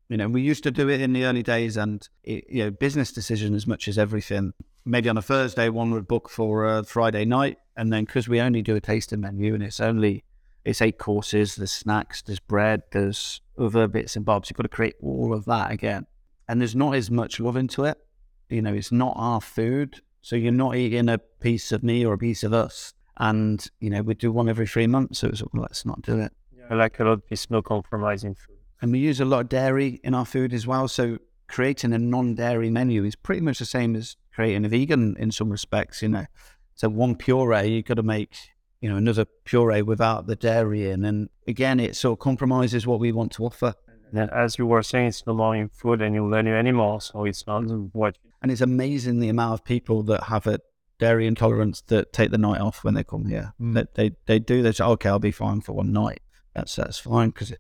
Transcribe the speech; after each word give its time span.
You 0.09 0.19
know, 0.19 0.29
we 0.29 0.43
used 0.43 0.63
to 0.65 0.71
do 0.71 0.89
it 0.89 1.01
in 1.01 1.13
the 1.15 1.25
early 1.25 1.43
days, 1.43 1.77
and 1.77 2.07
it, 2.23 2.45
you 2.49 2.65
know, 2.65 2.71
business 2.71 3.13
decision 3.13 3.55
as 3.55 3.67
much 3.67 3.89
as 3.89 3.99
everything. 3.99 4.53
Maybe 4.85 5.09
on 5.09 5.17
a 5.17 5.23
Thursday, 5.23 5.69
one 5.69 5.91
would 5.93 6.07
book 6.07 6.29
for 6.29 6.67
a 6.67 6.85
Friday 6.85 7.25
night, 7.25 7.59
and 7.77 7.93
then 7.93 8.05
because 8.05 8.29
we 8.29 8.41
only 8.41 8.63
do 8.63 8.77
a 8.77 8.81
taster 8.81 9.17
menu, 9.17 9.55
and 9.55 9.63
it's 9.63 9.81
only 9.81 10.25
it's 10.65 10.83
eight 10.83 10.99
courses. 10.99 11.57
There's 11.57 11.73
snacks, 11.73 12.23
there's 12.23 12.41
bread, 12.41 12.83
there's 12.93 13.41
other 13.59 13.89
bits 13.89 14.17
and 14.17 14.25
bobs. 14.25 14.51
You've 14.51 14.57
got 14.57 14.65
to 14.65 14.69
create 14.69 14.97
all 15.03 15.33
of 15.33 15.45
that 15.47 15.71
again, 15.71 16.07
and 16.49 16.61
there's 16.61 16.77
not 16.77 16.95
as 16.95 17.11
much 17.11 17.41
love 17.41 17.57
into 17.57 17.85
it. 17.85 17.99
You 18.49 18.61
know, 18.61 18.75
it's 18.75 18.93
not 18.93 19.15
our 19.17 19.41
food, 19.41 20.03
so 20.23 20.37
you're 20.37 20.53
not 20.53 20.77
eating 20.77 21.09
a 21.09 21.19
piece 21.19 21.73
of 21.73 21.83
me 21.83 22.07
or 22.07 22.15
a 22.15 22.19
piece 22.19 22.43
of 22.43 22.53
us. 22.53 22.95
And 23.19 23.65
you 23.81 23.91
know, 23.91 24.03
we 24.03 24.15
do 24.15 24.33
one 24.33 24.49
every 24.49 24.67
three 24.67 24.87
months, 24.87 25.19
so 25.19 25.29
it's 25.29 25.43
let's 25.53 25.85
not 25.85 26.01
do 26.03 26.19
it. 26.19 26.33
Yeah, 26.57 26.65
I 26.71 26.75
like 26.75 26.99
a 27.01 27.05
lot. 27.05 27.13
of 27.13 27.23
It's 27.29 27.51
no 27.51 27.61
compromising 27.61 28.35
food. 28.35 28.57
and 28.81 28.91
we 28.93 28.99
use 29.01 29.21
a 29.21 29.25
lot 29.25 29.41
of 29.41 29.49
dairy 29.51 30.01
in 30.03 30.15
our 30.15 30.25
food 30.25 30.55
as 30.55 30.67
well. 30.67 30.89
So 30.89 31.19
creating 31.49 31.93
a 31.93 31.99
non-dairy 31.99 32.71
menu 32.71 33.05
is 33.05 33.15
pretty 33.15 33.43
much 33.43 33.59
the 33.59 33.67
same 33.67 33.95
as 33.95 34.17
creating 34.35 34.65
a 34.65 34.69
vegan 34.69 35.17
in 35.19 35.31
some 35.31 35.51
respects. 35.51 36.01
You 36.01 36.09
know, 36.09 36.27
so 36.75 36.89
one 36.89 37.15
puree 37.17 37.69
you've 37.69 37.85
got 37.85 37.95
to 37.95 38.03
make 38.03 38.35
you 38.81 38.89
know 38.89 38.97
another 38.97 39.27
puree 39.45 39.83
without 39.83 40.27
the 40.27 40.37
dairy 40.37 40.91
in, 40.91 41.05
and 41.05 41.29
again 41.47 41.79
it 41.79 41.95
sort 41.97 42.19
of 42.19 42.21
compromises 42.21 42.87
what 42.87 42.99
we 42.99 43.13
want 43.13 43.33
to 43.33 43.45
offer. 43.45 43.75
And 44.13 44.31
as 44.31 44.59
you 44.59 44.67
were 44.67 44.83
saying, 44.83 45.09
it's 45.09 45.27
no 45.27 45.35
more 45.35 45.57
in 45.57 45.69
food 45.69 46.03
and 46.03 46.15
you 46.15 46.27
learn 46.27 46.47
anymore, 46.47 47.01
so 47.01 47.25
it's 47.25 47.47
not 47.47 47.63
what. 47.93 48.19
And 48.43 48.51
it's 48.51 48.61
amazing 48.61 49.21
the 49.21 49.29
amount 49.29 49.55
of 49.55 49.65
people 49.65 50.03
that 50.05 50.25
have 50.25 50.47
a 50.47 50.61
dairy 50.99 51.27
intolerance 51.27 51.81
that 51.89 52.13
take 52.13 52.31
the 52.31 52.39
night 52.39 52.61
off 52.61 52.85
when 52.85 52.95
they 52.95 53.05
come 53.05 53.27
here. 53.27 53.55
Mm. 53.61 53.75
That 53.75 53.95
they 53.95 54.13
they 54.27 54.39
do. 54.39 54.63
They 54.63 54.73
say, 54.73 54.85
okay, 54.85 55.09
I'll 55.09 55.19
be 55.19 55.33
fine 55.33 55.61
for 55.61 55.73
one 55.73 55.93
night. 55.93 56.21
That's 56.55 56.77
that's 56.77 56.99
fine 56.99 57.31
because, 57.31 57.53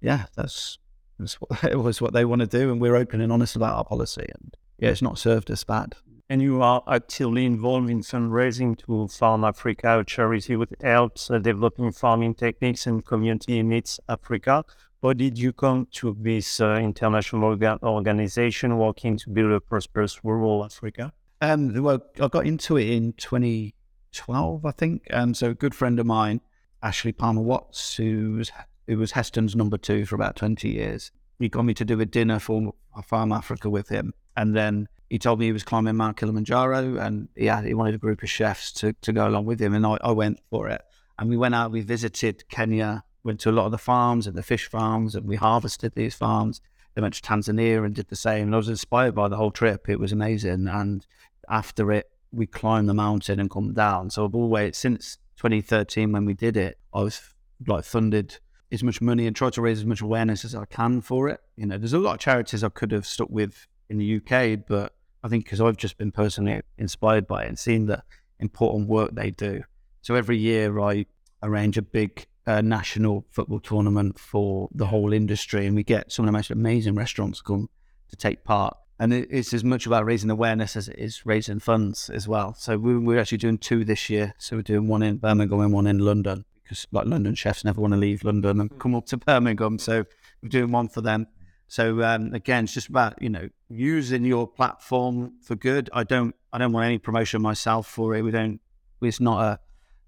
yeah, 0.00 0.26
that's 0.36 0.78
that's 1.18 1.34
what 1.34 1.64
it 1.72 1.78
was 1.78 2.00
what 2.00 2.12
they 2.12 2.24
want 2.24 2.40
to 2.40 2.46
do, 2.46 2.70
and 2.70 2.80
we're 2.80 2.96
open 2.96 3.20
and 3.20 3.32
honest 3.32 3.56
about 3.56 3.76
our 3.76 3.84
policy. 3.84 4.26
And 4.34 4.56
yeah, 4.78 4.90
it's 4.90 5.02
not 5.02 5.18
served 5.18 5.50
us 5.50 5.64
bad. 5.64 5.94
And 6.30 6.40
you 6.40 6.62
are 6.62 6.82
actively 6.88 7.44
involved 7.44 7.90
in 7.90 8.00
fundraising 8.00 8.78
to 8.86 9.08
Farm 9.08 9.44
Africa, 9.44 9.98
a 9.98 10.04
charity 10.04 10.56
which 10.56 10.70
helps 10.80 11.30
uh, 11.30 11.38
developing 11.38 11.92
farming 11.92 12.34
techniques 12.34 12.86
and 12.86 13.04
community 13.04 13.58
in 13.58 13.68
needs 13.68 14.00
Africa. 14.08 14.64
How 15.04 15.12
did 15.12 15.38
you 15.38 15.52
come 15.52 15.86
to 15.92 16.16
this 16.18 16.62
uh, 16.62 16.76
international 16.76 17.54
orga- 17.54 17.82
organization 17.82 18.78
working 18.78 19.18
to 19.18 19.28
build 19.28 19.52
a 19.52 19.60
prosperous 19.60 20.24
rural 20.24 20.64
Africa? 20.64 21.12
Um, 21.42 21.74
well, 21.82 22.00
I 22.18 22.28
got 22.28 22.46
into 22.46 22.78
it 22.78 22.88
in 22.88 23.12
2012, 23.12 24.64
I 24.64 24.70
think. 24.70 25.02
Um, 25.12 25.34
so 25.34 25.50
a 25.50 25.54
good 25.54 25.74
friend 25.74 26.00
of 26.00 26.06
mine, 26.06 26.40
Ashley 26.82 27.12
Palmer 27.12 27.42
Watts, 27.42 27.96
who 27.96 28.36
was 28.38 28.50
who 28.86 28.96
was 28.96 29.12
Heston's 29.12 29.54
number 29.54 29.76
two 29.76 30.06
for 30.06 30.14
about 30.14 30.36
20 30.36 30.70
years, 30.70 31.12
he 31.38 31.50
got 31.50 31.66
me 31.66 31.74
to 31.74 31.84
do 31.84 32.00
a 32.00 32.06
dinner 32.06 32.38
for 32.38 32.72
Farm 33.04 33.30
Africa 33.30 33.68
with 33.68 33.90
him, 33.90 34.14
and 34.38 34.56
then 34.56 34.88
he 35.10 35.18
told 35.18 35.38
me 35.38 35.44
he 35.44 35.52
was 35.52 35.64
climbing 35.64 35.96
Mount 35.96 36.16
Kilimanjaro, 36.16 36.96
and 36.96 37.28
he 37.36 37.44
had, 37.44 37.66
he 37.66 37.74
wanted 37.74 37.94
a 37.94 37.98
group 37.98 38.22
of 38.22 38.30
chefs 38.30 38.72
to 38.72 38.94
to 39.02 39.12
go 39.12 39.28
along 39.28 39.44
with 39.44 39.60
him, 39.60 39.74
and 39.74 39.84
I, 39.84 39.98
I 40.02 40.12
went 40.12 40.40
for 40.48 40.70
it. 40.70 40.80
And 41.18 41.28
we 41.28 41.36
went 41.36 41.54
out, 41.54 41.72
we 41.72 41.82
visited 41.82 42.48
Kenya, 42.48 43.04
went 43.24 43.40
to 43.40 43.50
a 43.50 43.52
lot 43.52 43.66
of 43.66 43.72
the 43.72 43.78
farms 43.78 44.26
and 44.26 44.36
the 44.36 44.42
fish 44.42 44.68
farms, 44.68 45.14
and 45.14 45.26
we 45.26 45.36
harvested 45.36 45.94
these 45.94 46.14
farms. 46.14 46.60
Then 46.94 47.02
went 47.02 47.14
to 47.14 47.22
Tanzania 47.22 47.84
and 47.84 47.94
did 47.94 48.08
the 48.08 48.16
same. 48.16 48.46
And 48.46 48.54
I 48.54 48.58
was 48.58 48.68
inspired 48.68 49.14
by 49.16 49.26
the 49.28 49.36
whole 49.36 49.50
trip. 49.50 49.88
It 49.88 49.98
was 49.98 50.12
amazing. 50.12 50.68
And 50.68 51.04
after 51.48 51.90
it, 51.90 52.08
we 52.30 52.46
climbed 52.46 52.88
the 52.88 52.94
mountain 52.94 53.40
and 53.40 53.50
come 53.50 53.74
down. 53.74 54.10
So 54.10 54.24
I've 54.24 54.34
always, 54.34 54.76
since 54.76 55.18
2013 55.36 56.12
when 56.12 56.24
we 56.24 56.34
did 56.34 56.56
it, 56.56 56.78
I've 56.92 57.34
like 57.66 57.84
funded 57.84 58.38
as 58.70 58.82
much 58.82 59.00
money 59.00 59.26
and 59.26 59.34
tried 59.34 59.54
to 59.54 59.62
raise 59.62 59.78
as 59.78 59.86
much 59.86 60.00
awareness 60.00 60.44
as 60.44 60.54
I 60.54 60.64
can 60.66 61.00
for 61.00 61.28
it. 61.28 61.40
You 61.56 61.66
know, 61.66 61.78
there's 61.78 61.92
a 61.92 61.98
lot 61.98 62.14
of 62.14 62.20
charities 62.20 62.62
I 62.62 62.68
could 62.68 62.92
have 62.92 63.06
stuck 63.06 63.30
with 63.30 63.66
in 63.88 63.98
the 63.98 64.16
UK, 64.16 64.60
but 64.66 64.94
I 65.22 65.28
think 65.28 65.44
because 65.44 65.60
I've 65.60 65.76
just 65.76 65.96
been 65.96 66.12
personally 66.12 66.62
inspired 66.78 67.26
by 67.26 67.44
it 67.44 67.48
and 67.48 67.58
seen 67.58 67.86
the 67.86 68.02
important 68.40 68.88
work 68.88 69.14
they 69.14 69.30
do. 69.30 69.62
So 70.02 70.14
every 70.14 70.36
year 70.36 70.78
I 70.80 71.06
arrange 71.42 71.78
a 71.78 71.82
big 71.82 72.26
uh, 72.46 72.60
national 72.60 73.24
football 73.30 73.60
tournament 73.60 74.18
for 74.18 74.68
the 74.72 74.86
whole 74.86 75.12
industry, 75.12 75.66
and 75.66 75.74
we 75.74 75.84
get 75.84 76.12
some 76.12 76.24
of 76.24 76.28
the 76.28 76.32
most 76.32 76.50
amazing 76.50 76.94
restaurants 76.94 77.40
come 77.40 77.68
to 78.08 78.16
take 78.16 78.44
part. 78.44 78.76
And 78.98 79.12
it, 79.12 79.28
it's 79.30 79.52
as 79.52 79.64
much 79.64 79.86
about 79.86 80.04
raising 80.04 80.30
awareness 80.30 80.76
as 80.76 80.88
it 80.88 80.98
is 80.98 81.26
raising 81.26 81.58
funds 81.58 82.10
as 82.10 82.28
well. 82.28 82.54
So 82.54 82.78
we, 82.78 82.96
we're 82.96 83.18
actually 83.18 83.38
doing 83.38 83.58
two 83.58 83.84
this 83.84 84.08
year. 84.08 84.34
So 84.38 84.56
we're 84.56 84.62
doing 84.62 84.86
one 84.86 85.02
in 85.02 85.16
Birmingham 85.16 85.60
and 85.60 85.72
one 85.72 85.86
in 85.86 85.98
London 85.98 86.44
because 86.62 86.86
like 86.92 87.06
London 87.06 87.34
chefs 87.34 87.64
never 87.64 87.80
want 87.80 87.92
to 87.92 87.98
leave 87.98 88.24
London 88.24 88.60
and 88.60 88.78
come 88.78 88.94
up 88.94 89.06
to 89.06 89.16
Birmingham. 89.16 89.78
So 89.78 90.04
we're 90.42 90.48
doing 90.48 90.70
one 90.70 90.88
for 90.88 91.00
them. 91.00 91.26
So 91.66 92.02
um, 92.02 92.32
again, 92.34 92.64
it's 92.64 92.74
just 92.74 92.88
about 92.88 93.20
you 93.20 93.30
know 93.30 93.48
using 93.68 94.24
your 94.24 94.46
platform 94.46 95.34
for 95.42 95.56
good. 95.56 95.90
I 95.92 96.04
don't 96.04 96.34
I 96.52 96.58
don't 96.58 96.72
want 96.72 96.86
any 96.86 96.98
promotion 96.98 97.42
myself 97.42 97.86
for 97.86 98.14
it. 98.14 98.22
We 98.22 98.30
don't. 98.30 98.60
It's 99.02 99.20
not 99.20 99.42
a 99.42 99.60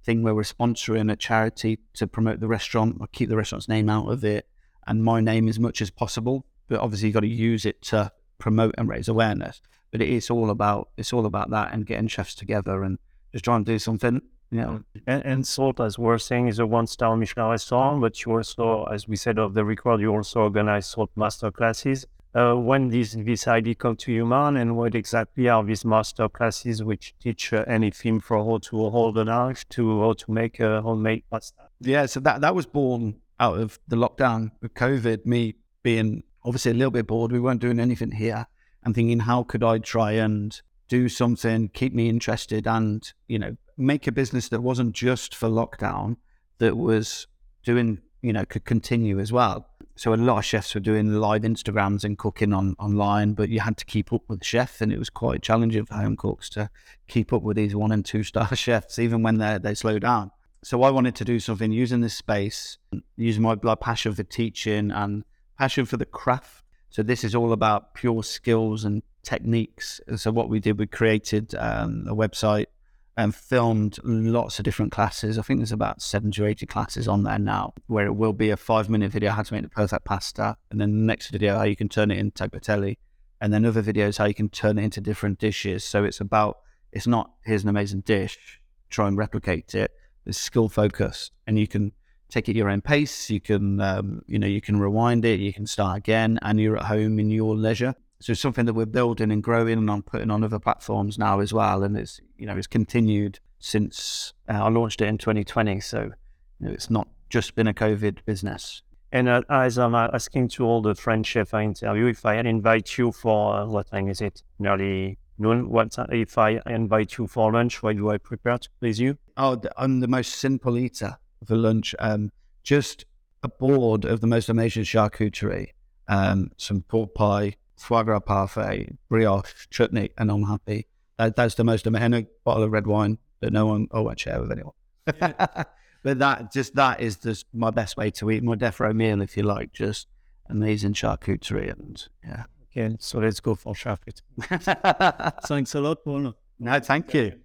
thing 0.06 0.22
where 0.22 0.34
we're 0.34 0.42
sponsoring 0.42 1.12
a 1.12 1.16
charity 1.16 1.80
to 1.94 2.06
promote 2.06 2.40
the 2.40 2.48
restaurant. 2.48 2.96
or 3.00 3.08
keep 3.08 3.28
the 3.28 3.36
restaurant's 3.36 3.68
name 3.68 3.90
out 3.90 4.08
of 4.10 4.24
it 4.24 4.48
and 4.86 5.04
my 5.04 5.20
name 5.20 5.48
as 5.48 5.58
much 5.58 5.82
as 5.82 5.90
possible. 5.90 6.46
But 6.68 6.80
obviously, 6.80 7.08
you've 7.08 7.14
got 7.14 7.20
to 7.20 7.28
use 7.28 7.66
it 7.66 7.82
to 7.90 8.12
promote 8.38 8.74
and 8.78 8.88
raise 8.88 9.08
awareness. 9.08 9.60
But 9.90 10.00
it 10.00 10.08
is 10.08 10.30
all 10.30 10.50
about 10.50 10.88
it's 10.96 11.12
all 11.12 11.26
about 11.26 11.50
that 11.50 11.72
and 11.72 11.86
getting 11.86 12.08
chefs 12.08 12.34
together 12.34 12.82
and 12.82 12.98
just 13.32 13.44
trying 13.44 13.64
to 13.64 13.72
do 13.72 13.78
something. 13.78 14.22
You 14.50 14.60
know, 14.60 14.66
mm-hmm. 14.66 14.98
And, 15.08 15.24
and 15.24 15.46
Salt, 15.46 15.80
as 15.80 15.98
we're 15.98 16.18
saying, 16.18 16.46
is 16.48 16.60
a 16.60 16.66
one-star 16.66 17.16
Michelin 17.16 17.50
restaurant, 17.50 18.00
but 18.00 18.24
you 18.24 18.32
also, 18.32 18.84
as 18.84 19.08
we 19.08 19.16
said 19.16 19.38
of 19.38 19.54
the 19.54 19.64
record, 19.64 20.00
you 20.00 20.14
also 20.14 20.42
organize 20.42 20.86
Salt 20.86 21.10
master 21.16 21.50
classes. 21.50 22.06
Uh, 22.36 22.54
when 22.54 22.90
this, 22.90 23.16
this 23.20 23.48
idea 23.48 23.74
come 23.74 23.96
to 23.96 24.12
you, 24.12 24.26
man, 24.26 24.58
and 24.58 24.76
what 24.76 24.94
exactly 24.94 25.48
are 25.48 25.64
these 25.64 25.86
master 25.86 26.28
classes 26.28 26.84
which 26.84 27.14
teach 27.18 27.50
uh, 27.54 27.64
anything 27.66 28.20
from 28.20 28.46
how 28.46 28.58
to 28.58 28.90
hold 28.90 29.16
a 29.16 29.24
knife 29.24 29.66
to 29.70 30.02
how 30.02 30.12
to 30.12 30.30
make 30.30 30.60
a 30.60 30.82
homemade 30.82 31.22
pasta? 31.30 31.62
Yeah, 31.80 32.04
so 32.04 32.20
that 32.20 32.42
that 32.42 32.54
was 32.54 32.66
born 32.66 33.22
out 33.40 33.58
of 33.58 33.78
the 33.88 33.96
lockdown 33.96 34.50
with 34.60 34.74
COVID. 34.74 35.24
Me 35.24 35.54
being 35.82 36.24
obviously 36.44 36.72
a 36.72 36.74
little 36.74 36.90
bit 36.90 37.06
bored, 37.06 37.32
we 37.32 37.40
weren't 37.40 37.62
doing 37.62 37.80
anything 37.80 38.10
here, 38.10 38.46
and 38.84 38.94
thinking 38.94 39.20
how 39.20 39.42
could 39.42 39.64
I 39.64 39.78
try 39.78 40.12
and 40.12 40.60
do 40.88 41.08
something, 41.08 41.70
keep 41.70 41.94
me 41.94 42.10
interested, 42.10 42.66
and 42.66 43.10
you 43.28 43.38
know 43.38 43.56
make 43.78 44.06
a 44.06 44.12
business 44.12 44.50
that 44.50 44.60
wasn't 44.60 44.92
just 44.92 45.34
for 45.34 45.48
lockdown, 45.48 46.18
that 46.58 46.76
was 46.76 47.28
doing 47.62 48.02
you 48.20 48.34
know 48.34 48.44
could 48.44 48.66
continue 48.66 49.18
as 49.20 49.32
well. 49.32 49.70
So 49.98 50.12
a 50.12 50.16
lot 50.16 50.36
of 50.36 50.44
chefs 50.44 50.74
were 50.74 50.80
doing 50.80 51.10
live 51.14 51.42
Instagrams 51.42 52.04
and 52.04 52.18
cooking 52.18 52.52
on 52.52 52.76
online, 52.78 53.32
but 53.32 53.48
you 53.48 53.60
had 53.60 53.78
to 53.78 53.86
keep 53.86 54.12
up 54.12 54.22
with 54.28 54.40
the 54.40 54.44
chef, 54.44 54.82
and 54.82 54.92
it 54.92 54.98
was 54.98 55.08
quite 55.08 55.40
challenging 55.40 55.86
for 55.86 55.94
home 55.94 56.16
cooks 56.16 56.50
to 56.50 56.68
keep 57.08 57.32
up 57.32 57.42
with 57.42 57.56
these 57.56 57.74
one 57.74 57.92
and 57.92 58.04
two 58.04 58.22
star 58.22 58.54
chefs, 58.54 58.98
even 58.98 59.22
when 59.22 59.38
they 59.38 59.58
they 59.58 59.74
slow 59.74 59.98
down. 59.98 60.30
So 60.62 60.82
I 60.82 60.90
wanted 60.90 61.14
to 61.16 61.24
do 61.24 61.40
something 61.40 61.72
using 61.72 62.02
this 62.02 62.14
space, 62.14 62.76
using 63.16 63.42
my 63.42 63.54
blood 63.54 63.80
passion 63.80 64.14
for 64.14 64.22
teaching 64.22 64.90
and 64.90 65.24
passion 65.58 65.86
for 65.86 65.96
the 65.96 66.04
craft. 66.04 66.64
So 66.90 67.02
this 67.02 67.24
is 67.24 67.34
all 67.34 67.52
about 67.52 67.94
pure 67.94 68.22
skills 68.22 68.84
and 68.84 69.02
techniques. 69.22 70.00
And 70.06 70.20
so 70.20 70.30
what 70.30 70.48
we 70.48 70.60
did, 70.60 70.78
we 70.78 70.86
created 70.86 71.54
um, 71.54 72.06
a 72.08 72.14
website 72.14 72.66
and 73.16 73.34
filmed 73.34 73.98
lots 74.04 74.58
of 74.58 74.64
different 74.64 74.92
classes. 74.92 75.38
I 75.38 75.42
think 75.42 75.60
there's 75.60 75.72
about 75.72 76.02
70 76.02 76.42
or 76.42 76.46
80 76.46 76.66
classes 76.66 77.08
on 77.08 77.22
there 77.22 77.38
now, 77.38 77.72
where 77.86 78.06
it 78.06 78.14
will 78.14 78.34
be 78.34 78.50
a 78.50 78.56
five 78.56 78.90
minute 78.90 79.10
video 79.10 79.30
how 79.30 79.42
to 79.42 79.54
make 79.54 79.62
the 79.62 79.68
perfect 79.68 80.04
pasta, 80.04 80.56
and 80.70 80.80
then 80.80 80.90
the 80.90 81.04
next 81.04 81.30
video 81.30 81.56
how 81.56 81.64
you 81.64 81.76
can 81.76 81.88
turn 81.88 82.10
it 82.10 82.18
into 82.18 82.48
tagliatelle, 82.48 82.96
and 83.40 83.52
then 83.52 83.64
other 83.64 83.82
videos 83.82 84.18
how 84.18 84.26
you 84.26 84.34
can 84.34 84.50
turn 84.50 84.78
it 84.78 84.84
into 84.84 85.00
different 85.00 85.38
dishes. 85.38 85.82
So 85.82 86.04
it's 86.04 86.20
about 86.20 86.58
it's 86.92 87.06
not 87.06 87.30
here's 87.44 87.62
an 87.62 87.70
amazing 87.70 88.02
dish, 88.02 88.60
try 88.90 89.08
and 89.08 89.16
replicate 89.16 89.74
it. 89.74 89.92
It's 90.26 90.38
skill 90.38 90.68
focused, 90.68 91.32
and 91.46 91.58
you 91.58 91.66
can 91.66 91.92
take 92.28 92.48
it 92.48 92.56
your 92.56 92.68
own 92.68 92.82
pace. 92.82 93.30
You 93.30 93.40
can 93.40 93.80
um, 93.80 94.22
you 94.26 94.38
know 94.38 94.46
you 94.46 94.60
can 94.60 94.78
rewind 94.78 95.24
it, 95.24 95.40
you 95.40 95.54
can 95.54 95.66
start 95.66 95.96
again, 95.96 96.38
and 96.42 96.60
you're 96.60 96.76
at 96.76 96.84
home 96.84 97.18
in 97.18 97.30
your 97.30 97.56
leisure. 97.56 97.94
So 98.26 98.32
it's 98.32 98.40
something 98.40 98.66
that 98.66 98.74
we're 98.74 98.86
building 98.86 99.30
and 99.30 99.40
growing, 99.40 99.78
and 99.78 99.88
I'm 99.88 100.02
putting 100.02 100.32
on 100.32 100.42
other 100.42 100.58
platforms 100.58 101.16
now 101.16 101.38
as 101.38 101.52
well. 101.52 101.84
And 101.84 101.96
it's 101.96 102.20
you 102.36 102.44
know 102.44 102.56
it's 102.56 102.66
continued 102.66 103.38
since 103.60 104.32
uh, 104.48 104.64
I 104.64 104.68
launched 104.68 105.00
it 105.00 105.06
in 105.06 105.16
2020. 105.16 105.78
So 105.78 106.10
you 106.58 106.66
know, 106.66 106.72
it's 106.72 106.90
not 106.90 107.06
just 107.30 107.54
been 107.54 107.68
a 107.68 107.72
COVID 107.72 108.24
business. 108.24 108.82
And 109.12 109.28
uh, 109.28 109.42
as 109.48 109.78
I'm 109.78 109.94
uh, 109.94 110.08
asking 110.12 110.48
to 110.48 110.64
all 110.64 110.82
the 110.82 110.96
French 110.96 111.26
chefs 111.26 111.54
I 111.54 111.62
interview, 111.62 112.06
if 112.06 112.26
I 112.26 112.34
invite 112.38 112.98
you 112.98 113.12
for 113.12 113.58
uh, 113.58 113.66
what 113.66 113.86
time 113.92 114.08
is 114.08 114.20
it? 114.20 114.42
Nearly 114.58 115.18
noon. 115.38 115.70
What 115.70 115.92
time? 115.92 116.08
If 116.10 116.36
I 116.36 116.60
invite 116.66 117.18
you 117.18 117.28
for 117.28 117.52
lunch, 117.52 117.80
what 117.80 117.94
do 117.96 118.10
I 118.10 118.18
prepare 118.18 118.58
to 118.58 118.68
please 118.80 118.98
you? 118.98 119.18
Oh, 119.36 119.62
I'm 119.76 120.00
the 120.00 120.08
most 120.08 120.34
simple 120.34 120.76
eater 120.76 121.16
for 121.46 121.54
lunch. 121.54 121.94
Um, 122.00 122.32
just 122.64 123.06
a 123.44 123.48
board 123.48 124.04
of 124.04 124.20
the 124.20 124.26
most 124.26 124.48
amazing 124.48 124.82
charcuterie, 124.82 125.68
um, 126.08 126.50
some 126.56 126.82
pork 126.82 127.14
pie, 127.14 127.54
foie 127.76 128.02
gras 128.02 128.20
parfait, 128.20 128.96
brioche, 129.08 129.68
chutney, 129.70 130.10
and 130.18 130.30
I'm 130.30 130.44
happy. 130.44 130.86
That, 131.18 131.36
that's 131.36 131.54
the 131.54 131.64
most 131.64 131.86
amazing. 131.86 132.26
Bottle 132.44 132.62
of 132.62 132.72
red 132.72 132.86
wine 132.86 133.18
that 133.40 133.52
no 133.52 133.66
one 133.66 133.88
oh, 133.90 133.98
I 133.98 134.00
won't 134.00 134.20
share 134.20 134.40
with 134.40 134.52
anyone. 134.52 134.74
but 135.04 136.18
that 136.18 136.52
just 136.52 136.74
that 136.74 137.00
is 137.00 137.16
just 137.16 137.46
my 137.52 137.70
best 137.70 137.96
way 137.96 138.10
to 138.12 138.30
eat 138.30 138.42
my 138.42 138.56
defro 138.56 138.94
meal, 138.94 139.20
if 139.22 139.36
you 139.36 139.42
like. 139.42 139.72
Just 139.72 140.08
amazing 140.48 140.94
charcuterie 140.94 141.72
and 141.72 142.06
yeah. 142.24 142.44
Okay, 142.76 142.96
so 143.00 143.18
let's 143.18 143.40
go 143.40 143.54
for 143.54 143.74
charcuterie. 143.74 145.42
Thanks 145.46 145.74
a 145.74 145.80
lot, 145.80 146.04
Paul. 146.04 146.34
No, 146.58 146.80
thank 146.80 147.14
you. 147.14 147.40